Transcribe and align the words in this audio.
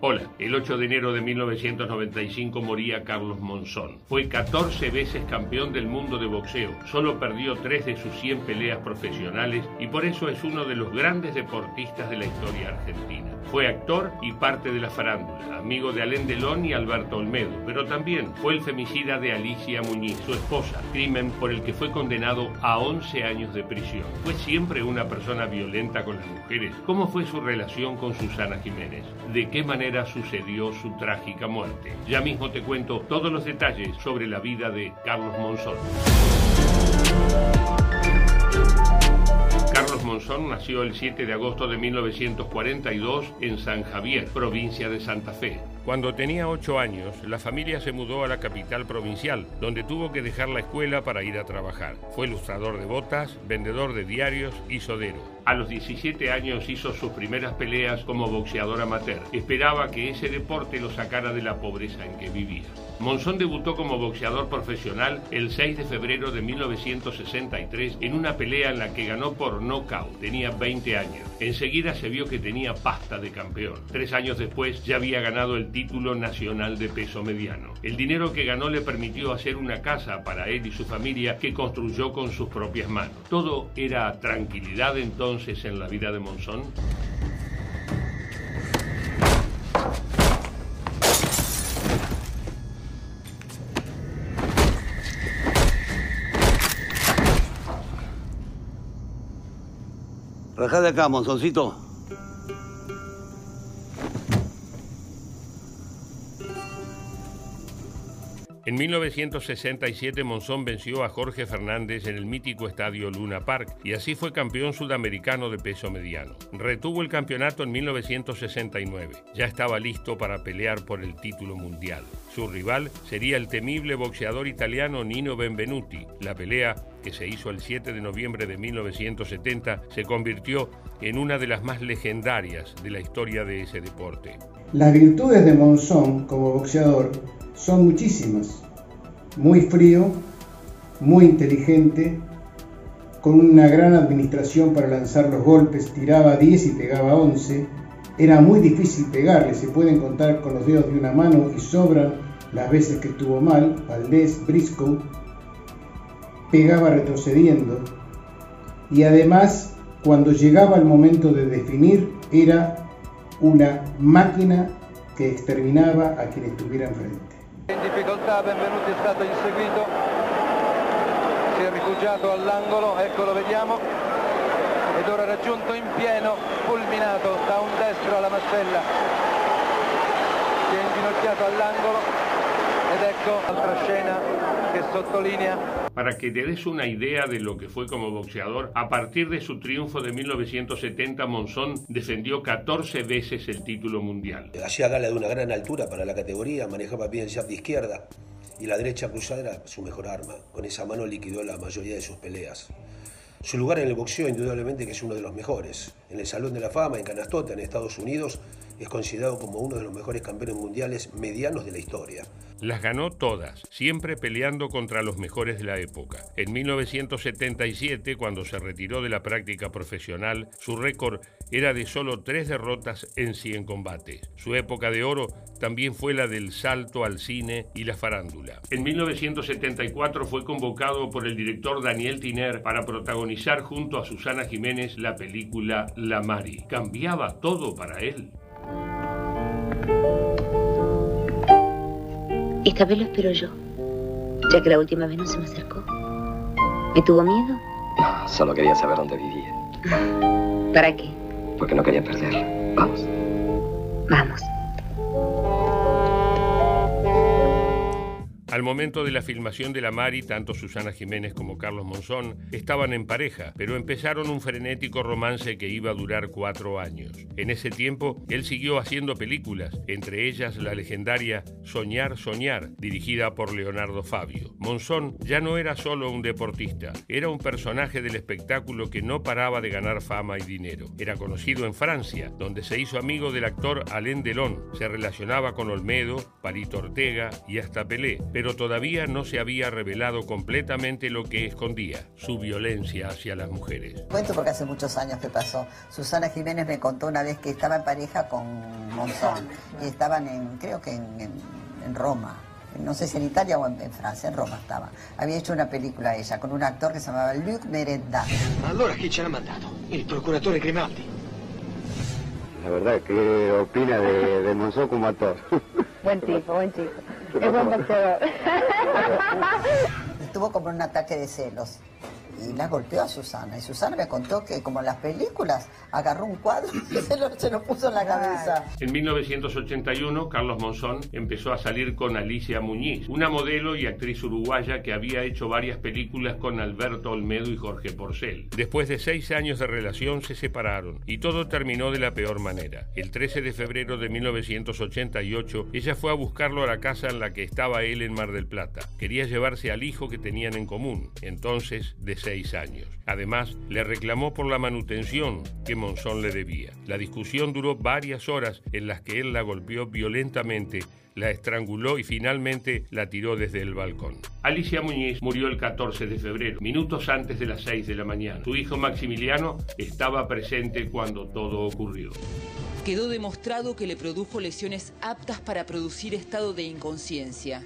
Hola, 0.00 0.22
el 0.38 0.54
8 0.54 0.78
de 0.78 0.86
enero 0.86 1.12
de 1.12 1.20
1995 1.20 2.62
moría 2.62 3.02
Carlos 3.02 3.40
Monzón. 3.40 3.98
Fue 4.06 4.28
14 4.28 4.90
veces 4.90 5.24
campeón 5.28 5.72
del 5.72 5.88
mundo 5.88 6.18
de 6.18 6.26
boxeo, 6.26 6.70
solo 6.86 7.18
perdió 7.18 7.56
3 7.56 7.84
de 7.84 7.96
sus 7.96 8.12
100 8.20 8.42
peleas 8.42 8.78
profesionales 8.78 9.64
y 9.80 9.88
por 9.88 10.04
eso 10.04 10.28
es 10.28 10.44
uno 10.44 10.64
de 10.64 10.76
los 10.76 10.92
grandes 10.92 11.34
deportistas 11.34 12.08
de 12.10 12.16
la 12.16 12.26
historia 12.26 12.68
argentina. 12.68 13.26
Fue 13.50 13.66
actor 13.66 14.12
y 14.22 14.32
parte 14.34 14.70
de 14.70 14.78
la 14.78 14.90
farándula, 14.90 15.58
amigo 15.58 15.90
de 15.90 16.02
Alain 16.02 16.28
Delon 16.28 16.64
y 16.64 16.74
Alberto 16.74 17.16
Olmedo, 17.16 17.50
pero 17.66 17.84
también 17.86 18.32
fue 18.36 18.52
el 18.52 18.60
femicida 18.60 19.18
de 19.18 19.32
Alicia 19.32 19.82
Muñiz, 19.82 20.18
su 20.26 20.34
esposa, 20.34 20.80
crimen 20.92 21.32
por 21.40 21.50
el 21.50 21.62
que 21.62 21.72
fue 21.72 21.90
condenado 21.90 22.52
a 22.60 22.78
11 22.78 23.24
años 23.24 23.52
de 23.52 23.64
prisión. 23.64 24.04
Fue 24.22 24.34
siempre 24.34 24.82
una 24.82 25.08
persona 25.08 25.46
violenta 25.46 26.04
con 26.04 26.16
las 26.16 26.26
mujeres. 26.26 26.72
¿Cómo 26.86 27.08
fue 27.08 27.24
su 27.24 27.40
relación 27.40 27.96
con 27.96 28.14
Susana 28.14 28.58
Jiménez? 28.58 29.04
¿De 29.32 29.48
qué 29.48 29.64
manera 29.64 29.87
sucedió 30.06 30.72
su 30.72 30.90
trágica 30.98 31.46
muerte. 31.46 31.92
Ya 32.06 32.20
mismo 32.20 32.50
te 32.50 32.62
cuento 32.62 33.00
todos 33.00 33.32
los 33.32 33.44
detalles 33.44 33.96
sobre 33.98 34.26
la 34.26 34.38
vida 34.38 34.70
de 34.70 34.92
Carlos 35.04 35.36
Monzón. 35.38 35.76
Carlos 39.72 40.04
Monzón 40.04 40.48
nació 40.48 40.82
el 40.82 40.94
7 40.94 41.24
de 41.24 41.32
agosto 41.32 41.66
de 41.66 41.78
1942 41.78 43.26
en 43.40 43.58
San 43.58 43.82
Javier, 43.84 44.26
provincia 44.26 44.88
de 44.88 45.00
Santa 45.00 45.32
Fe. 45.32 45.60
Cuando 45.88 46.14
tenía 46.14 46.46
8 46.46 46.78
años, 46.78 47.14
la 47.26 47.38
familia 47.38 47.80
se 47.80 47.92
mudó 47.92 48.22
a 48.22 48.28
la 48.28 48.40
capital 48.40 48.84
provincial, 48.84 49.46
donde 49.58 49.84
tuvo 49.84 50.12
que 50.12 50.20
dejar 50.20 50.50
la 50.50 50.60
escuela 50.60 51.00
para 51.00 51.22
ir 51.22 51.38
a 51.38 51.46
trabajar. 51.46 51.94
Fue 52.14 52.26
ilustrador 52.26 52.78
de 52.78 52.84
botas, 52.84 53.38
vendedor 53.48 53.94
de 53.94 54.04
diarios 54.04 54.54
y 54.68 54.80
sodero. 54.80 55.22
A 55.46 55.54
los 55.54 55.70
17 55.70 56.30
años 56.30 56.68
hizo 56.68 56.92
sus 56.92 57.12
primeras 57.12 57.54
peleas 57.54 58.04
como 58.04 58.28
boxeador 58.28 58.82
amateur. 58.82 59.22
Esperaba 59.32 59.90
que 59.90 60.10
ese 60.10 60.28
deporte 60.28 60.78
lo 60.78 60.90
sacara 60.90 61.32
de 61.32 61.40
la 61.40 61.54
pobreza 61.54 62.04
en 62.04 62.18
que 62.18 62.28
vivía. 62.28 62.68
Monzón 63.00 63.38
debutó 63.38 63.74
como 63.74 63.96
boxeador 63.96 64.50
profesional 64.50 65.22
el 65.30 65.50
6 65.50 65.78
de 65.78 65.84
febrero 65.84 66.32
de 66.32 66.42
1963 66.42 67.96
en 68.00 68.12
una 68.12 68.36
pelea 68.36 68.72
en 68.72 68.80
la 68.80 68.92
que 68.92 69.06
ganó 69.06 69.34
por 69.34 69.62
nocaut. 69.62 70.20
Tenía 70.20 70.50
20 70.50 70.98
años. 70.98 71.26
Enseguida 71.40 71.94
se 71.94 72.10
vio 72.10 72.26
que 72.26 72.40
tenía 72.40 72.74
pasta 72.74 73.18
de 73.18 73.30
campeón. 73.30 73.80
Tres 73.90 74.12
años 74.12 74.36
después 74.36 74.84
ya 74.84 74.96
había 74.96 75.22
ganado 75.22 75.56
el 75.56 75.70
título 75.70 75.77
nacional 75.84 76.78
de 76.78 76.88
peso 76.88 77.22
mediano. 77.22 77.74
El 77.82 77.96
dinero 77.96 78.32
que 78.32 78.44
ganó 78.44 78.68
le 78.68 78.80
permitió 78.80 79.32
hacer 79.32 79.56
una 79.56 79.80
casa 79.80 80.24
para 80.24 80.48
él 80.48 80.66
y 80.66 80.72
su 80.72 80.84
familia 80.84 81.38
que 81.38 81.54
construyó 81.54 82.12
con 82.12 82.32
sus 82.32 82.48
propias 82.48 82.88
manos. 82.88 83.14
Todo 83.28 83.70
era 83.76 84.18
tranquilidad 84.20 84.98
entonces 84.98 85.64
en 85.64 85.78
la 85.78 85.88
vida 85.88 86.10
de 86.10 86.18
Monzón? 86.18 86.62
Rajá 100.56 100.80
de 100.80 100.88
acá, 100.88 101.08
Monzoncito. 101.08 101.87
En 108.68 108.74
1967 108.74 110.24
Monzón 110.24 110.66
venció 110.66 111.02
a 111.02 111.08
Jorge 111.08 111.46
Fernández 111.46 112.06
en 112.06 112.16
el 112.16 112.26
mítico 112.26 112.68
estadio 112.68 113.10
Luna 113.10 113.46
Park 113.46 113.78
y 113.82 113.94
así 113.94 114.14
fue 114.14 114.30
campeón 114.30 114.74
sudamericano 114.74 115.48
de 115.48 115.56
peso 115.56 115.90
mediano. 115.90 116.36
Retuvo 116.52 117.00
el 117.00 117.08
campeonato 117.08 117.62
en 117.62 117.72
1969. 117.72 119.14
Ya 119.34 119.46
estaba 119.46 119.80
listo 119.80 120.18
para 120.18 120.44
pelear 120.44 120.84
por 120.84 121.02
el 121.02 121.16
título 121.16 121.56
mundial. 121.56 122.04
Su 122.34 122.46
rival 122.46 122.90
sería 123.08 123.38
el 123.38 123.48
temible 123.48 123.94
boxeador 123.94 124.46
italiano 124.46 125.02
Nino 125.02 125.34
Benvenuti. 125.34 126.06
La 126.20 126.34
pelea, 126.34 126.74
que 127.02 127.14
se 127.14 127.26
hizo 127.26 127.48
el 127.48 127.62
7 127.62 127.94
de 127.94 128.02
noviembre 128.02 128.44
de 128.44 128.58
1970, 128.58 129.80
se 129.94 130.04
convirtió 130.04 130.68
en 131.00 131.16
una 131.16 131.38
de 131.38 131.46
las 131.46 131.64
más 131.64 131.80
legendarias 131.80 132.74
de 132.82 132.90
la 132.90 133.00
historia 133.00 133.46
de 133.46 133.62
ese 133.62 133.80
deporte. 133.80 134.36
Las 134.74 134.92
virtudes 134.92 135.42
de 135.46 135.54
Monzón 135.54 136.26
como 136.26 136.52
boxeador 136.52 137.10
son 137.58 137.84
muchísimas. 137.84 138.62
Muy 139.36 139.62
frío, 139.62 140.06
muy 141.00 141.26
inteligente, 141.26 142.18
con 143.20 143.40
una 143.40 143.68
gran 143.68 143.94
administración 143.94 144.72
para 144.72 144.88
lanzar 144.88 145.28
los 145.28 145.44
golpes, 145.44 145.92
tiraba 145.92 146.36
10 146.36 146.66
y 146.66 146.70
pegaba 146.70 147.14
11. 147.14 147.66
Era 148.16 148.40
muy 148.40 148.60
difícil 148.60 149.06
pegarle, 149.06 149.54
se 149.54 149.68
pueden 149.68 150.00
contar 150.00 150.40
con 150.40 150.54
los 150.54 150.66
dedos 150.66 150.86
de 150.86 150.98
una 150.98 151.12
mano 151.12 151.50
y 151.54 151.60
sobran 151.60 152.14
las 152.52 152.70
veces 152.70 152.98
que 152.98 153.08
estuvo 153.08 153.40
mal. 153.40 153.84
Valdés, 153.88 154.40
Briscoe, 154.46 154.98
pegaba 156.50 156.90
retrocediendo. 156.90 157.80
Y 158.90 159.02
además, 159.02 159.74
cuando 160.04 160.32
llegaba 160.32 160.76
el 160.76 160.84
momento 160.84 161.32
de 161.32 161.46
definir, 161.46 162.12
era 162.32 162.88
una 163.40 163.84
máquina 163.98 164.70
que 165.16 165.30
exterminaba 165.30 166.16
a 166.18 166.30
quien 166.30 166.46
estuviera 166.46 166.88
enfrente. 166.88 167.37
In 167.70 167.80
difficoltà, 167.82 168.42
benvenuti 168.42 168.90
è 168.90 168.94
stato 168.98 169.24
inseguito, 169.24 169.86
si 171.54 171.62
è 171.64 171.70
rifugiato 171.70 172.32
all'angolo, 172.32 172.96
eccolo 172.96 173.34
vediamo, 173.34 173.78
ed 174.98 175.06
ora 175.06 175.26
raggiunto 175.26 175.74
in 175.74 175.84
pieno, 175.94 176.34
fulminato 176.64 177.36
da 177.46 177.58
un 177.58 177.68
destro 177.76 178.16
alla 178.16 178.30
mascella, 178.30 178.80
si 180.70 180.76
è 180.76 180.80
inginocchiato 180.80 181.44
all'angolo 181.44 182.27
ed 182.94 183.02
ecco 183.02 183.38
altra 183.46 183.84
scena 183.84 184.18
che 184.72 184.82
sottolinea 184.92 185.86
para 185.92 186.16
que 186.16 186.30
te 186.30 186.46
des 186.46 186.64
una 186.64 186.86
idea 186.86 187.26
de 187.26 187.40
lo 187.40 187.56
que 187.58 187.68
fue 187.68 187.88
como 187.88 188.12
boxeador, 188.12 188.70
a 188.74 188.88
partir 188.88 189.28
de 189.28 189.40
su 189.40 189.58
triunfo 189.58 190.00
de 190.00 190.12
1970, 190.12 191.26
Monzón 191.26 191.74
defendió 191.88 192.40
14 192.40 193.02
veces 193.02 193.48
el 193.48 193.64
título 193.64 194.00
mundial. 194.00 194.52
Hacía 194.64 194.86
gala 194.86 195.08
de 195.08 195.14
una 195.14 195.26
gran 195.26 195.50
altura 195.50 195.88
para 195.88 196.04
la 196.04 196.14
categoría, 196.14 196.68
manejaba 196.68 197.08
bien 197.08 197.24
el 197.24 197.34
jab 197.34 197.48
de 197.48 197.54
izquierda 197.54 198.06
y 198.60 198.66
la 198.66 198.76
derecha 198.76 199.10
cruzada 199.10 199.40
era 199.40 199.66
su 199.66 199.82
mejor 199.82 200.06
arma. 200.06 200.36
Con 200.52 200.64
esa 200.64 200.84
mano 200.84 201.04
liquidó 201.04 201.42
la 201.42 201.58
mayoría 201.58 201.96
de 201.96 202.00
sus 202.00 202.16
peleas. 202.16 202.68
Su 203.42 203.58
lugar 203.58 203.80
en 203.80 203.88
el 203.88 203.94
boxeo 203.94 204.28
indudablemente 204.28 204.86
que 204.86 204.92
es 204.92 205.02
uno 205.02 205.16
de 205.16 205.20
los 205.20 205.34
mejores. 205.34 205.94
En 206.10 206.20
el 206.20 206.26
Salón 206.26 206.54
de 206.54 206.60
la 206.60 206.70
Fama, 206.70 206.98
en 206.98 207.04
Canastota, 207.04 207.54
en 207.54 207.58
Estados 207.60 207.98
Unidos, 207.98 208.38
es 208.78 208.88
considerado 208.88 209.38
como 209.38 209.58
uno 209.58 209.76
de 209.76 209.84
los 209.84 209.94
mejores 209.94 210.22
campeones 210.22 210.56
mundiales 210.56 211.14
medianos 211.14 211.64
de 211.64 211.72
la 211.72 211.78
historia. 211.78 212.24
Las 212.60 212.82
ganó 212.82 213.10
todas, 213.10 213.62
siempre 213.70 214.16
peleando 214.16 214.68
contra 214.68 215.02
los 215.02 215.16
mejores 215.16 215.58
de 215.58 215.64
la 215.64 215.78
época. 215.78 216.24
En 216.36 216.52
1977, 216.52 218.16
cuando 218.16 218.44
se 218.44 218.58
retiró 218.58 219.00
de 219.00 219.08
la 219.08 219.22
práctica 219.22 219.70
profesional, 219.70 220.48
su 220.58 220.76
récord 220.76 221.20
era 221.52 221.72
de 221.72 221.86
solo 221.86 222.20
tres 222.22 222.48
derrotas 222.48 223.06
en 223.14 223.34
100 223.34 223.64
combates. 223.64 224.28
Su 224.34 224.56
época 224.56 224.90
de 224.90 225.04
oro 225.04 225.28
también 225.60 225.94
fue 225.94 226.14
la 226.14 226.26
del 226.26 226.50
salto 226.50 227.04
al 227.04 227.20
cine 227.20 227.66
y 227.76 227.84
la 227.84 227.96
farándula. 227.96 228.60
En 228.70 228.82
1974 228.82 230.26
fue 230.26 230.44
convocado 230.44 231.10
por 231.10 231.28
el 231.28 231.36
director 231.36 231.80
Daniel 231.80 232.18
Tiner 232.18 232.62
para 232.62 232.84
protagonizar 232.84 233.62
junto 233.62 233.98
a 233.98 234.04
Susana 234.04 234.46
Jiménez 234.46 234.98
la 234.98 235.14
película 235.14 235.86
La 235.96 236.22
Mari. 236.22 236.64
Cambiaba 236.68 237.40
todo 237.40 237.76
para 237.76 238.00
él. 238.00 238.32
Esta 242.64 242.84
vez 242.84 242.98
lo 242.98 243.04
espero 243.04 243.30
yo, 243.32 243.48
ya 244.52 244.62
que 244.62 244.70
la 244.70 244.78
última 244.78 245.06
vez 245.06 245.18
no 245.18 245.26
se 245.26 245.38
me 245.38 245.44
acercó. 245.44 245.82
¿Me 246.94 247.02
tuvo 247.02 247.22
miedo? 247.22 247.58
No, 247.98 248.28
solo 248.28 248.54
quería 248.54 248.74
saber 248.74 248.96
dónde 248.96 249.16
vivía. 249.16 250.72
¿Para 250.72 250.94
qué? 250.94 251.10
Porque 251.58 251.74
no 251.74 251.82
quería 251.82 252.04
perderla. 252.04 252.46
Vamos. 252.76 253.04
Vamos. 254.08 254.40
Al 258.58 258.64
momento 258.64 259.04
de 259.04 259.12
la 259.12 259.22
filmación 259.22 259.72
de 259.72 259.80
La 259.80 259.92
Mari, 259.92 260.22
tanto 260.22 260.52
Susana 260.52 260.90
Jiménez 260.90 261.32
como 261.32 261.58
Carlos 261.58 261.86
Monzón 261.86 262.38
estaban 262.50 262.92
en 262.92 263.06
pareja, 263.06 263.54
pero 263.56 263.76
empezaron 263.76 264.28
un 264.28 264.40
frenético 264.40 265.04
romance 265.04 265.56
que 265.58 265.68
iba 265.68 265.92
a 265.92 265.94
durar 265.94 266.30
cuatro 266.30 266.80
años. 266.80 267.12
En 267.36 267.50
ese 267.50 267.70
tiempo, 267.70 268.20
él 268.28 268.44
siguió 268.44 268.78
haciendo 268.78 269.14
películas, 269.14 269.80
entre 269.86 270.26
ellas 270.26 270.56
la 270.56 270.74
legendaria 270.74 271.44
Soñar, 271.62 272.16
Soñar, 272.18 272.70
dirigida 272.78 273.36
por 273.36 273.54
Leonardo 273.54 274.02
Fabio. 274.02 274.56
Monzón 274.58 275.16
ya 275.20 275.38
no 275.40 275.56
era 275.56 275.76
solo 275.76 276.10
un 276.10 276.22
deportista, 276.22 276.92
era 277.06 277.28
un 277.28 277.38
personaje 277.38 278.02
del 278.02 278.16
espectáculo 278.16 278.90
que 278.90 279.02
no 279.02 279.22
paraba 279.22 279.60
de 279.60 279.70
ganar 279.70 280.02
fama 280.02 280.36
y 280.36 280.42
dinero. 280.42 280.86
Era 280.98 281.14
conocido 281.14 281.64
en 281.64 281.74
Francia, 281.74 282.32
donde 282.36 282.64
se 282.64 282.80
hizo 282.80 282.98
amigo 282.98 283.30
del 283.30 283.44
actor 283.44 283.84
Alain 283.92 284.24
Delon, 284.24 284.64
se 284.76 284.88
relacionaba 284.88 285.54
con 285.54 285.70
Olmedo, 285.70 286.16
Palito 286.42 286.78
Ortega 286.78 287.30
y 287.46 287.58
hasta 287.58 287.86
Pelé, 287.86 288.18
pero 288.32 288.47
pero 288.48 288.56
todavía 288.56 289.06
no 289.06 289.26
se 289.26 289.40
había 289.40 289.68
revelado 289.68 290.24
completamente 290.24 291.10
lo 291.10 291.24
que 291.24 291.44
escondía, 291.44 291.98
su 292.16 292.38
violencia 292.38 293.08
hacia 293.08 293.36
las 293.36 293.50
mujeres. 293.50 294.04
Cuento 294.10 294.32
porque 294.32 294.48
hace 294.48 294.64
muchos 294.64 294.96
años 294.96 295.18
que 295.18 295.28
pasó. 295.28 295.66
Susana 295.90 296.30
Jiménez 296.30 296.66
me 296.66 296.78
contó 296.78 297.08
una 297.08 297.22
vez 297.22 297.38
que 297.40 297.50
estaba 297.50 297.76
en 297.76 297.84
pareja 297.84 298.26
con 298.26 298.46
Monzón 298.94 299.46
y 299.82 299.88
estaban 299.88 300.26
en, 300.28 300.56
creo 300.56 300.80
que 300.80 300.92
en, 300.92 301.94
Roma. 301.94 302.38
No 302.82 302.94
sé 302.94 303.06
si 303.06 303.18
en 303.18 303.24
Italia 303.24 303.58
o 303.58 303.66
en, 303.66 303.92
Francia, 303.92 304.30
en 304.30 304.34
Roma 304.34 304.56
estaba. 304.62 304.88
Había 305.18 305.36
hecho 305.36 305.52
una 305.52 305.68
película 305.68 306.16
ella 306.16 306.40
con 306.40 306.50
un 306.50 306.62
actor 306.62 306.94
que 306.94 307.00
se 307.00 307.08
llamaba 307.08 307.34
Luc 307.34 307.66
Merenda. 307.66 308.24
Allora 308.66 308.94
chi 308.94 309.10
ce 309.10 309.22
l'ha 309.22 309.28
mandato? 309.28 309.70
Il 309.90 310.06
procuratore 310.06 310.58
Grimaldi. 310.58 311.04
La 312.64 312.70
verdad, 312.70 313.00
¿qué 313.02 313.52
opina 313.52 313.98
de, 313.98 314.42
de 314.42 314.54
Monzón 314.54 314.88
como 314.88 315.06
actor? 315.06 315.36
Buen 316.02 316.20
tipo, 316.22 316.54
buen 316.54 316.72
tipo. 316.72 316.90
Es 317.34 317.52
buen 317.52 317.70
boxeador. 317.70 318.20
Tuvo 320.32 320.52
como 320.52 320.68
un 320.68 320.80
ataque 320.80 321.16
de 321.16 321.26
celos 321.26 321.78
y 322.38 322.52
la 322.54 322.68
golpeó 322.68 323.02
a 323.02 323.08
Susana. 323.08 323.58
Y 323.58 323.60
Susana 323.60 323.96
me 323.96 324.08
contó 324.08 324.44
que, 324.44 324.62
como 324.62 324.80
en 324.80 324.86
las 324.86 324.96
películas, 324.96 325.68
agarró 325.90 326.26
un 326.26 326.36
cuadro 326.36 326.68
y 326.90 326.96
se 326.96 327.50
lo, 327.50 327.62
puso 327.62 327.88
en 327.88 327.94
la 327.94 328.06
cabeza. 328.06 328.64
En 328.80 328.92
1981, 328.92 330.28
Carlos 330.28 330.60
Monzón 330.60 331.00
empezó 331.12 331.52
a 331.52 331.58
salir 331.58 331.94
con 331.94 332.16
Alicia 332.16 332.60
Muñiz, 332.60 333.08
una 333.08 333.28
modelo 333.28 333.76
y 333.76 333.86
actriz 333.86 334.22
uruguaya 334.22 334.82
que 334.82 334.92
había 334.92 335.22
hecho 335.22 335.48
varias 335.48 335.78
películas 335.78 336.36
con 336.36 336.60
Alberto 336.60 337.10
Olmedo 337.10 337.50
y 337.50 337.56
Jorge 337.56 337.92
Porcel. 337.92 338.48
Después 338.56 338.88
de 338.88 338.98
seis 338.98 339.30
años 339.30 339.58
de 339.58 339.66
relación, 339.66 340.22
se 340.22 340.34
separaron 340.34 341.00
y 341.06 341.18
todo 341.18 341.48
terminó 341.48 341.90
de 341.90 341.98
la 341.98 342.14
peor 342.14 342.38
manera. 342.38 342.88
El 342.94 343.10
13 343.10 343.42
de 343.42 343.52
febrero 343.52 343.96
de 343.96 344.08
1988, 344.08 345.68
ella 345.72 345.94
fue 345.94 346.10
a 346.10 346.14
buscarlo 346.14 346.62
a 346.62 346.66
la 346.66 346.80
casa 346.80 347.08
en 347.08 347.20
la 347.20 347.32
que 347.32 347.42
estaba 347.42 347.82
él 347.82 348.02
en 348.02 348.14
Mar 348.14 348.32
del 348.32 348.46
Plata. 348.46 348.88
Quería 348.98 349.24
llevarse 349.24 349.70
al 349.70 349.82
hijo 349.82 350.08
que 350.08 350.18
tenían 350.18 350.54
en 350.54 350.66
común, 350.66 351.10
entonces 351.22 351.96
de 351.98 352.16
Además, 353.06 353.56
le 353.68 353.84
reclamó 353.84 354.34
por 354.34 354.46
la 354.46 354.58
manutención 354.58 355.42
que 355.64 355.76
Monzón 355.76 356.22
le 356.22 356.30
debía. 356.30 356.72
La 356.86 356.98
discusión 356.98 357.52
duró 357.52 357.76
varias 357.76 358.28
horas 358.28 358.62
en 358.72 358.86
las 358.86 359.00
que 359.00 359.20
él 359.20 359.32
la 359.32 359.42
golpeó 359.42 359.86
violentamente 359.86 360.80
la 361.18 361.30
estranguló 361.30 361.98
y 361.98 362.04
finalmente 362.04 362.84
la 362.90 363.10
tiró 363.10 363.36
desde 363.36 363.60
el 363.60 363.74
balcón. 363.74 364.18
Alicia 364.42 364.80
Muñiz 364.80 365.20
murió 365.20 365.48
el 365.48 365.58
14 365.58 366.06
de 366.06 366.18
febrero, 366.18 366.60
minutos 366.60 367.08
antes 367.08 367.38
de 367.38 367.46
las 367.46 367.62
6 367.62 367.86
de 367.86 367.94
la 367.96 368.04
mañana. 368.04 368.44
Su 368.44 368.54
hijo 368.54 368.76
Maximiliano 368.76 369.58
estaba 369.76 370.28
presente 370.28 370.88
cuando 370.88 371.26
todo 371.26 371.60
ocurrió. 371.60 372.12
Quedó 372.84 373.08
demostrado 373.08 373.76
que 373.76 373.86
le 373.86 373.96
produjo 373.96 374.40
lesiones 374.40 374.92
aptas 375.02 375.40
para 375.40 375.66
producir 375.66 376.14
estado 376.14 376.54
de 376.54 376.62
inconsciencia. 376.62 377.62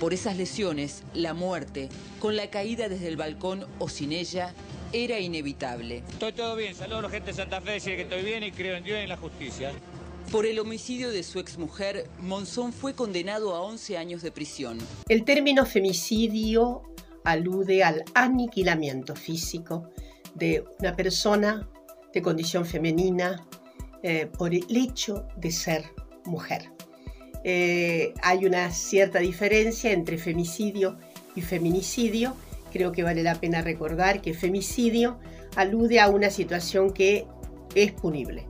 Por 0.00 0.12
esas 0.12 0.36
lesiones, 0.36 1.02
la 1.14 1.34
muerte, 1.34 1.88
con 2.18 2.36
la 2.36 2.50
caída 2.50 2.88
desde 2.88 3.08
el 3.08 3.16
balcón 3.16 3.66
o 3.78 3.88
sin 3.88 4.12
ella, 4.12 4.52
era 4.92 5.18
inevitable. 5.20 6.02
Estoy 6.08 6.32
todo 6.32 6.56
bien, 6.56 6.74
saludo 6.74 6.98
a 6.98 7.02
la 7.02 7.10
gente 7.10 7.28
de 7.28 7.34
Santa 7.34 7.60
Fe, 7.60 7.72
decir 7.72 7.96
que 7.96 8.02
estoy 8.02 8.22
bien 8.22 8.42
y 8.42 8.52
creo 8.52 8.76
en 8.76 8.84
Dios 8.84 8.98
y 8.98 9.02
en 9.02 9.08
la 9.08 9.16
justicia. 9.16 9.72
Por 10.30 10.46
el 10.46 10.58
homicidio 10.58 11.10
de 11.10 11.22
su 11.22 11.38
exmujer, 11.38 12.08
Monzón 12.18 12.72
fue 12.72 12.94
condenado 12.94 13.54
a 13.54 13.60
11 13.62 13.98
años 13.98 14.22
de 14.22 14.32
prisión. 14.32 14.78
El 15.08 15.24
término 15.24 15.64
femicidio 15.64 16.82
alude 17.24 17.84
al 17.84 18.04
aniquilamiento 18.14 19.14
físico 19.14 19.90
de 20.34 20.64
una 20.80 20.96
persona 20.96 21.68
de 22.12 22.22
condición 22.22 22.66
femenina 22.66 23.46
eh, 24.02 24.26
por 24.26 24.54
el 24.54 24.64
hecho 24.76 25.26
de 25.36 25.50
ser 25.50 25.84
mujer. 26.24 26.73
Eh, 27.44 28.14
hay 28.22 28.46
una 28.46 28.70
cierta 28.70 29.18
diferencia 29.18 29.92
entre 29.92 30.18
femicidio 30.18 30.96
y 31.36 31.42
feminicidio. 31.42 32.34
Creo 32.72 32.90
que 32.90 33.02
vale 33.02 33.22
la 33.22 33.34
pena 33.34 33.60
recordar 33.60 34.22
que 34.22 34.34
femicidio 34.34 35.18
alude 35.54 36.00
a 36.00 36.08
una 36.08 36.30
situación 36.30 36.92
que 36.92 37.26
es 37.74 37.92
punible, 37.92 38.46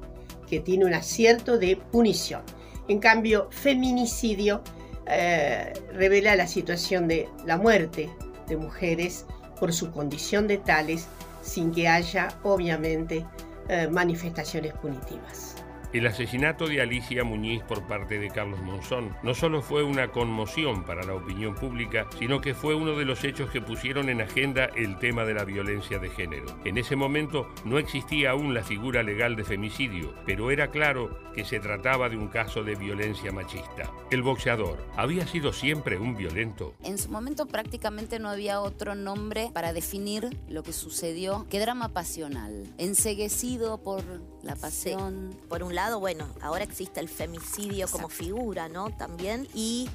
que 0.49 0.61
tiene 0.61 0.85
un 0.85 0.95
acierto 0.95 1.59
de 1.59 1.77
punición. 1.77 2.43
En 2.89 3.01
cambio, 3.01 3.49
feminicidio 3.51 4.63
eh, 5.07 5.73
revela 5.93 6.37
la 6.37 6.47
situación 6.47 7.09
de 7.09 7.29
la 7.45 7.59
muerte 7.59 8.09
de 8.47 8.57
mujeres 8.57 9.27
por 9.59 9.73
su 9.73 9.91
condición 9.91 10.47
de 10.47 10.59
tales 10.59 11.07
sin 11.43 11.73
que 11.73 11.89
haya, 11.89 12.29
obviamente, 12.43 13.27
eh, 13.69 13.89
manifestaciones 13.91 14.73
punitivas. 14.75 15.54
El 15.95 16.09
asesinato 16.09 16.67
de 16.67 16.81
Alicia 16.81 17.23
Muñiz 17.23 17.63
por 17.63 17.87
parte 17.87 18.19
de 18.19 18.29
Carlos 18.29 18.61
Monzón 18.63 19.17
no 19.23 19.33
solo 19.33 19.63
fue 19.63 19.85
una 19.85 20.09
conmoción 20.09 20.83
para 20.83 21.05
la 21.05 21.15
opinión 21.15 21.55
pública, 21.55 22.09
sino 22.19 22.41
que 22.41 22.53
fue 22.53 22.75
uno 22.75 22.99
de 22.99 23.05
los 23.05 23.23
hechos 23.23 23.49
que 23.49 23.61
pusieron 23.61 24.09
en 24.09 24.21
agenda 24.21 24.65
el 24.75 24.99
tema 24.99 25.25
de 25.25 25.35
la 25.35 25.45
violencia 25.45 26.01
de 26.01 26.11
género. 26.11 26.47
En 26.65 26.79
ese 26.79 26.97
momento 26.97 27.49
no 27.65 27.79
existía 27.79 28.33
aún 28.33 28.55
la 28.55 28.65
figura 28.65 29.05
legal 29.05 29.37
de 29.37 29.45
femicidio, 29.45 30.13
pero 30.27 30.51
era 30.51 30.73
claro 30.73 31.17
que 31.33 31.45
se 31.45 31.61
trataba 31.61 32.09
de 32.09 32.17
un 32.17 32.27
caso 32.27 32.65
de 32.65 32.75
violencia 32.75 33.31
machista. 33.31 33.89
El 34.11 34.23
boxeador 34.23 34.85
había 34.97 35.29
sido 35.29 35.53
siempre 35.53 35.97
un 35.97 36.17
violento. 36.17 36.75
En 36.83 36.99
su 36.99 37.09
momento 37.09 37.47
prácticamente 37.47 38.19
no 38.19 38.31
había 38.31 38.61
otro 38.61 38.97
nombre 38.97 39.51
para 39.55 39.73
definir 39.73 40.37
lo 40.49 40.65
que 40.65 40.73
sucedió 40.73 41.47
que 41.49 41.61
drama 41.61 41.91
pasional, 41.91 42.67
enseguecido 42.79 43.79
por 43.79 44.03
la 44.43 44.57
pasión. 44.57 45.31
Por 45.49 45.63
un 45.63 45.75
lado 45.75 45.84
bueno, 45.93 46.29
ahora 46.41 46.65
existe 46.65 47.01
el 47.01 47.09
femicidio 47.09 47.89
como 47.89 48.09
figura, 48.09 48.69
¿no? 48.69 48.91
También, 48.97 49.49
y 49.55 49.89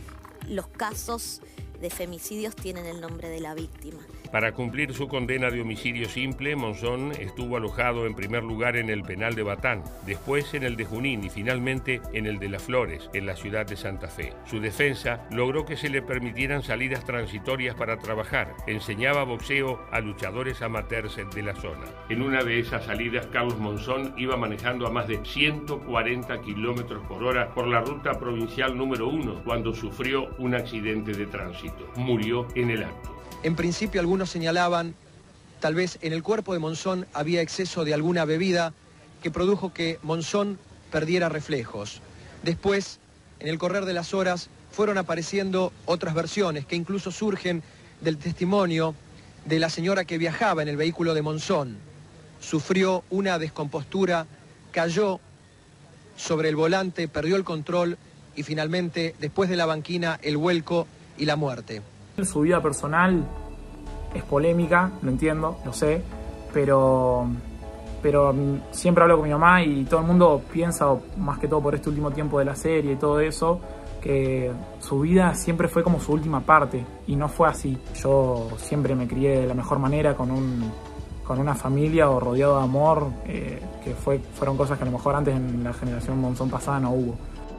los 0.47 0.67
casos 0.67 1.41
de 1.79 1.89
femicidios 1.89 2.55
tienen 2.55 2.85
el 2.85 3.01
nombre 3.01 3.29
de 3.29 3.39
la 3.39 3.53
víctima. 3.53 3.99
Para 4.31 4.51
cumplir 4.51 4.93
su 4.93 5.07
condena 5.07 5.49
de 5.49 5.61
homicidio 5.61 6.07
simple, 6.07 6.55
Monzón 6.55 7.11
estuvo 7.19 7.57
alojado 7.57 8.05
en 8.05 8.13
primer 8.13 8.43
lugar 8.43 8.77
en 8.77 8.89
el 8.91 9.01
penal 9.01 9.33
de 9.33 9.41
Batán, 9.41 9.83
después 10.05 10.53
en 10.53 10.63
el 10.63 10.75
de 10.75 10.85
Junín 10.85 11.23
y 11.23 11.29
finalmente 11.29 11.99
en 12.13 12.27
el 12.27 12.37
de 12.37 12.49
Las 12.49 12.63
Flores, 12.63 13.09
en 13.13 13.25
la 13.25 13.35
ciudad 13.35 13.65
de 13.65 13.75
Santa 13.75 14.07
Fe. 14.07 14.33
Su 14.45 14.59
defensa 14.59 15.27
logró 15.31 15.65
que 15.65 15.77
se 15.77 15.89
le 15.89 16.03
permitieran 16.03 16.61
salidas 16.61 17.05
transitorias 17.05 17.75
para 17.75 17.97
trabajar. 17.97 18.55
Enseñaba 18.67 19.23
boxeo 19.23 19.79
a 19.91 19.99
luchadores 19.99 20.61
amateurs 20.61 21.17
de 21.33 21.41
la 21.41 21.55
zona. 21.55 21.85
En 22.09 22.21
una 22.21 22.43
de 22.43 22.59
esas 22.59 22.85
salidas, 22.85 23.25
Carlos 23.27 23.57
Monzón 23.57 24.13
iba 24.17 24.37
manejando 24.37 24.85
a 24.85 24.91
más 24.91 25.07
de 25.07 25.25
140 25.25 26.41
kilómetros 26.41 27.03
por 27.07 27.23
hora 27.23 27.53
por 27.53 27.67
la 27.67 27.81
ruta 27.81 28.19
provincial 28.19 28.77
número 28.77 29.07
1 29.07 29.43
cuando 29.43 29.73
sufrió 29.73 30.29
un 30.37 30.53
accidente 30.53 31.13
de 31.13 31.25
tránsito. 31.25 31.68
Murió 31.95 32.47
en 32.55 32.69
el 32.69 32.83
acto. 32.83 33.15
En 33.43 33.55
principio 33.55 34.01
algunos 34.01 34.29
señalaban, 34.29 34.95
tal 35.59 35.75
vez 35.75 35.97
en 36.01 36.13
el 36.13 36.23
cuerpo 36.23 36.53
de 36.53 36.59
Monzón 36.59 37.05
había 37.13 37.41
exceso 37.41 37.85
de 37.85 37.93
alguna 37.93 38.25
bebida 38.25 38.73
que 39.21 39.31
produjo 39.31 39.73
que 39.73 39.99
Monzón 40.03 40.59
perdiera 40.91 41.29
reflejos. 41.29 42.01
Después, 42.43 42.99
en 43.39 43.47
el 43.47 43.57
correr 43.57 43.85
de 43.85 43.93
las 43.93 44.13
horas, 44.13 44.49
fueron 44.71 44.97
apareciendo 44.97 45.71
otras 45.85 46.13
versiones 46.13 46.65
que 46.65 46.75
incluso 46.75 47.11
surgen 47.11 47.63
del 48.01 48.17
testimonio 48.17 48.95
de 49.45 49.59
la 49.59 49.69
señora 49.69 50.05
que 50.05 50.17
viajaba 50.17 50.61
en 50.61 50.67
el 50.67 50.77
vehículo 50.77 51.13
de 51.13 51.21
Monzón. 51.21 51.77
Sufrió 52.39 53.03
una 53.09 53.39
descompostura, 53.39 54.25
cayó 54.71 55.19
sobre 56.15 56.49
el 56.49 56.55
volante, 56.55 57.07
perdió 57.07 57.35
el 57.35 57.43
control 57.43 57.97
y 58.35 58.43
finalmente, 58.43 59.15
después 59.19 59.49
de 59.49 59.55
la 59.55 59.65
banquina, 59.65 60.19
el 60.21 60.37
vuelco 60.37 60.87
y 61.19 61.25
la 61.25 61.35
muerte. 61.35 61.81
Su 62.23 62.41
vida 62.41 62.61
personal 62.61 63.23
es 64.13 64.23
polémica, 64.23 64.91
lo 65.01 65.09
entiendo, 65.09 65.57
lo 65.65 65.73
sé, 65.73 66.01
pero, 66.53 67.27
pero 68.01 68.33
siempre 68.71 69.03
hablo 69.03 69.17
con 69.17 69.25
mi 69.25 69.33
mamá 69.33 69.63
y 69.63 69.85
todo 69.85 70.01
el 70.01 70.07
mundo 70.07 70.41
piensa, 70.51 70.87
más 71.17 71.39
que 71.39 71.47
todo 71.47 71.61
por 71.61 71.75
este 71.75 71.89
último 71.89 72.11
tiempo 72.11 72.39
de 72.39 72.45
la 72.45 72.55
serie 72.55 72.93
y 72.93 72.95
todo 72.95 73.19
eso, 73.19 73.59
que 74.01 74.51
su 74.79 75.01
vida 75.01 75.33
siempre 75.35 75.67
fue 75.67 75.83
como 75.83 75.99
su 75.99 76.13
última 76.13 76.41
parte 76.41 76.83
y 77.07 77.15
no 77.15 77.27
fue 77.29 77.47
así. 77.47 77.77
Yo 78.01 78.47
siempre 78.57 78.95
me 78.95 79.07
crié 79.07 79.41
de 79.41 79.47
la 79.47 79.53
mejor 79.53 79.79
manera 79.79 80.15
con 80.15 80.31
un 80.31 80.71
con 81.29 81.37
una 81.37 81.53
familia 81.53 82.09
o 82.09 82.19
rodeado 82.19 82.57
de 82.57 82.63
amor, 82.63 83.05
eh, 83.27 83.61
que 83.83 83.93
fue, 83.93 84.17
fueron 84.17 84.57
cosas 84.57 84.79
que 84.79 84.83
a 84.83 84.85
lo 84.87 84.93
mejor 84.93 85.13
antes 85.13 85.35
en 85.35 85.63
la 85.63 85.73
generación 85.73 86.19
Monzón 86.19 86.49
pasada 86.49 86.79
no 86.79 86.89
hubo. 86.89 87.15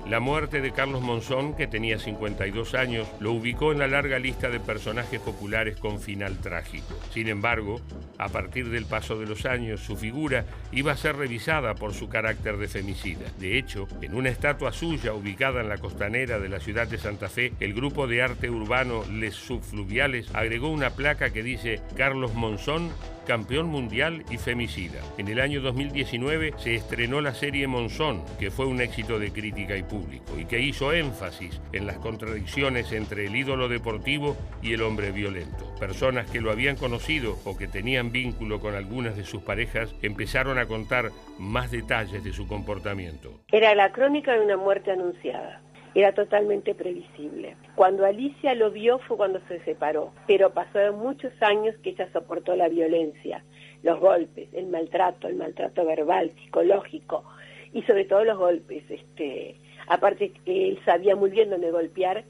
La 0.09 0.19
muerte 0.19 0.61
de 0.61 0.73
Carlos 0.73 1.03
Monzón, 1.03 1.55
que 1.55 1.67
tenía 1.67 1.99
52 1.99 2.75
años, 2.75 3.07
lo 3.21 3.33
ubicó 3.33 3.71
en 3.71 3.79
la 3.79 3.87
larga 3.87 4.19
lista 4.19 4.49
de 4.49 4.59
personajes 4.59 5.21
populares 5.21 5.77
con 5.77 6.01
final 6.01 6.39
trágico. 6.39 6.99
Sin 7.13 7.29
embargo, 7.29 7.81
a 8.19 8.29
partir 8.29 8.71
del 8.71 8.87
paso 8.87 9.19
de 9.19 9.27
los 9.27 9.47
años, 9.47 9.81
su 9.81 9.97
figura 9.97 10.45
iba 10.73 10.93
a 10.93 10.97
ser 10.97 11.17
revisada 11.17 11.75
por 11.75 11.95
su 11.95 12.09
carácter 12.09 12.57
de 12.57 12.69
femicida. 12.69 13.27
De 13.39 13.57
hecho, 13.57 13.87
en 14.03 14.15
una 14.15 14.31
estatua 14.31 14.73
suya 14.73 15.15
ubicada 15.15 15.61
en 15.61 15.69
la 15.69 15.79
costanera 15.79 16.39
de 16.39 16.49
la 16.49 16.61
ciudad 16.61 16.89
de 16.89 16.99
Santa 16.99 17.29
Fe, 17.29 17.53
el 17.61 17.73
grupo 17.73 18.07
de 18.07 18.23
arte 18.23 18.51
urbano 18.51 19.05
Les 19.13 19.35
Subfluviales 19.35 20.35
agregó 20.35 20.71
una 20.71 20.91
placa 20.91 21.31
que 21.31 21.43
dice 21.43 21.81
Carlos 21.97 22.35
Monzón 22.35 22.91
campeón 23.31 23.67
mundial 23.67 24.25
y 24.29 24.39
femicida. 24.39 24.99
En 25.17 25.29
el 25.29 25.39
año 25.39 25.61
2019 25.61 26.55
se 26.57 26.75
estrenó 26.75 27.21
la 27.21 27.33
serie 27.33 27.69
Monzón, 27.69 28.25
que 28.41 28.51
fue 28.51 28.67
un 28.67 28.81
éxito 28.81 29.21
de 29.21 29.31
crítica 29.31 29.77
y 29.77 29.85
público, 29.85 30.37
y 30.37 30.47
que 30.47 30.59
hizo 30.59 30.93
énfasis 30.93 31.61
en 31.73 31.87
las 31.87 31.99
contradicciones 31.99 32.91
entre 32.91 33.27
el 33.27 33.37
ídolo 33.37 33.69
deportivo 33.69 34.37
y 34.63 34.73
el 34.73 34.83
hombre 34.83 35.13
violento. 35.13 35.73
Personas 35.79 36.29
que 36.29 36.41
lo 36.41 36.51
habían 36.51 36.75
conocido 36.75 37.37
o 37.45 37.57
que 37.57 37.69
tenían 37.69 38.11
vínculo 38.11 38.59
con 38.59 38.75
algunas 38.75 39.17
de 39.17 39.23
sus 39.23 39.43
parejas 39.43 39.95
empezaron 40.03 40.59
a 40.59 40.67
contar 40.67 41.11
más 41.39 41.71
detalles 41.71 42.25
de 42.25 42.33
su 42.33 42.49
comportamiento. 42.49 43.43
Era 43.53 43.77
la 43.77 43.93
crónica 43.93 44.33
de 44.33 44.41
una 44.41 44.57
muerte 44.57 44.91
anunciada 44.91 45.63
era 45.95 46.13
totalmente 46.13 46.75
previsible. 46.75 47.57
Cuando 47.75 48.07
Alicia 48.07 48.55
lo 48.55 48.71
vio 48.71 48.99
fue 49.01 49.17
cuando 49.17 49.41
se 49.49 49.61
separó, 49.65 50.13
pero 50.27 50.51
pasaron 50.51 50.99
muchos 50.99 51.33
años 51.41 51.75
que 51.83 51.91
ella 51.91 52.09
soportó 52.13 52.55
la 52.55 52.69
violencia, 52.69 53.45
los 53.83 53.99
golpes, 53.99 54.49
el 54.53 54.67
maltrato, 54.67 55.29
el 55.29 55.37
maltrato 55.37 55.85
verbal, 55.85 56.31
psicológico 56.43 57.25
y 57.73 57.83
sobre 57.83 58.05
todo 58.05 58.25
los 58.25 58.39
golpes. 58.39 58.85
Este, 58.89 59.57
aparte 59.89 60.33
él 60.47 60.79
sabía 60.85 61.17
muy 61.17 61.31
bien 61.31 61.51
dónde 61.51 61.71
golpear 61.71 62.25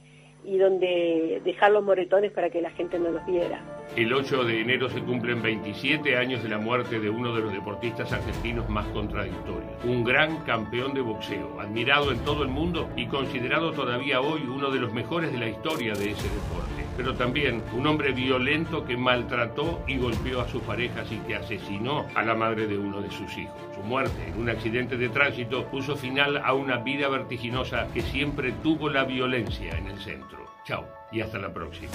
y 0.45 0.57
dónde 0.57 1.43
dejar 1.45 1.73
los 1.73 1.85
moretones 1.85 2.33
para 2.33 2.51
que 2.51 2.63
la 2.63 2.71
gente 2.71 2.99
no 2.99 3.11
los 3.11 3.27
viera. 3.27 3.80
El 3.97 4.13
8 4.13 4.45
de 4.45 4.61
enero 4.61 4.89
se 4.89 5.01
cumplen 5.01 5.43
27 5.43 6.17
años 6.17 6.45
de 6.45 6.49
la 6.49 6.59
muerte 6.59 7.01
de 7.01 7.11
uno 7.11 7.35
de 7.35 7.43
los 7.43 7.53
deportistas 7.53 8.13
argentinos 8.13 8.69
más 8.69 8.87
contradictorios. 8.89 9.73
Un 9.83 10.05
gran 10.05 10.37
campeón 10.45 10.95
de 10.95 11.01
boxeo, 11.01 11.61
admirado 11.61 12.13
en 12.13 12.21
todo 12.21 12.45
el 12.45 12.51
mundo 12.51 12.89
y 12.95 13.07
considerado 13.07 13.73
todavía 13.73 14.21
hoy 14.21 14.43
uno 14.43 14.71
de 14.71 14.79
los 14.79 14.93
mejores 14.93 15.33
de 15.33 15.39
la 15.39 15.49
historia 15.49 15.95
de 15.95 16.13
ese 16.13 16.23
deporte. 16.23 16.87
Pero 16.97 17.15
también 17.15 17.65
un 17.73 17.85
hombre 17.89 18.13
violento 18.13 18.85
que 18.85 18.97
maltrató 18.97 19.83
y 19.89 19.99
golpeó 19.99 20.41
a 20.41 20.49
sus 20.49 20.63
parejas 20.63 21.11
y 21.11 21.19
que 21.19 21.35
asesinó 21.35 22.07
a 22.15 22.23
la 22.23 22.37
madre 22.37 22.69
de 22.69 22.79
uno 22.79 23.01
de 23.01 23.11
sus 23.11 23.37
hijos. 23.37 23.57
Su 23.75 23.81
muerte 23.83 24.29
en 24.29 24.41
un 24.41 24.51
accidente 24.51 24.97
de 24.97 25.09
tránsito 25.09 25.67
puso 25.67 25.97
final 25.97 26.37
a 26.37 26.55
una 26.55 26.77
vida 26.77 27.09
vertiginosa 27.09 27.89
que 27.93 28.03
siempre 28.03 28.53
tuvo 28.63 28.89
la 28.89 29.03
violencia 29.03 29.77
en 29.77 29.89
el 29.89 29.99
centro. 29.99 30.49
Chao 30.65 30.87
y 31.11 31.23
hasta 31.23 31.41
la 31.41 31.53
próxima. 31.53 31.91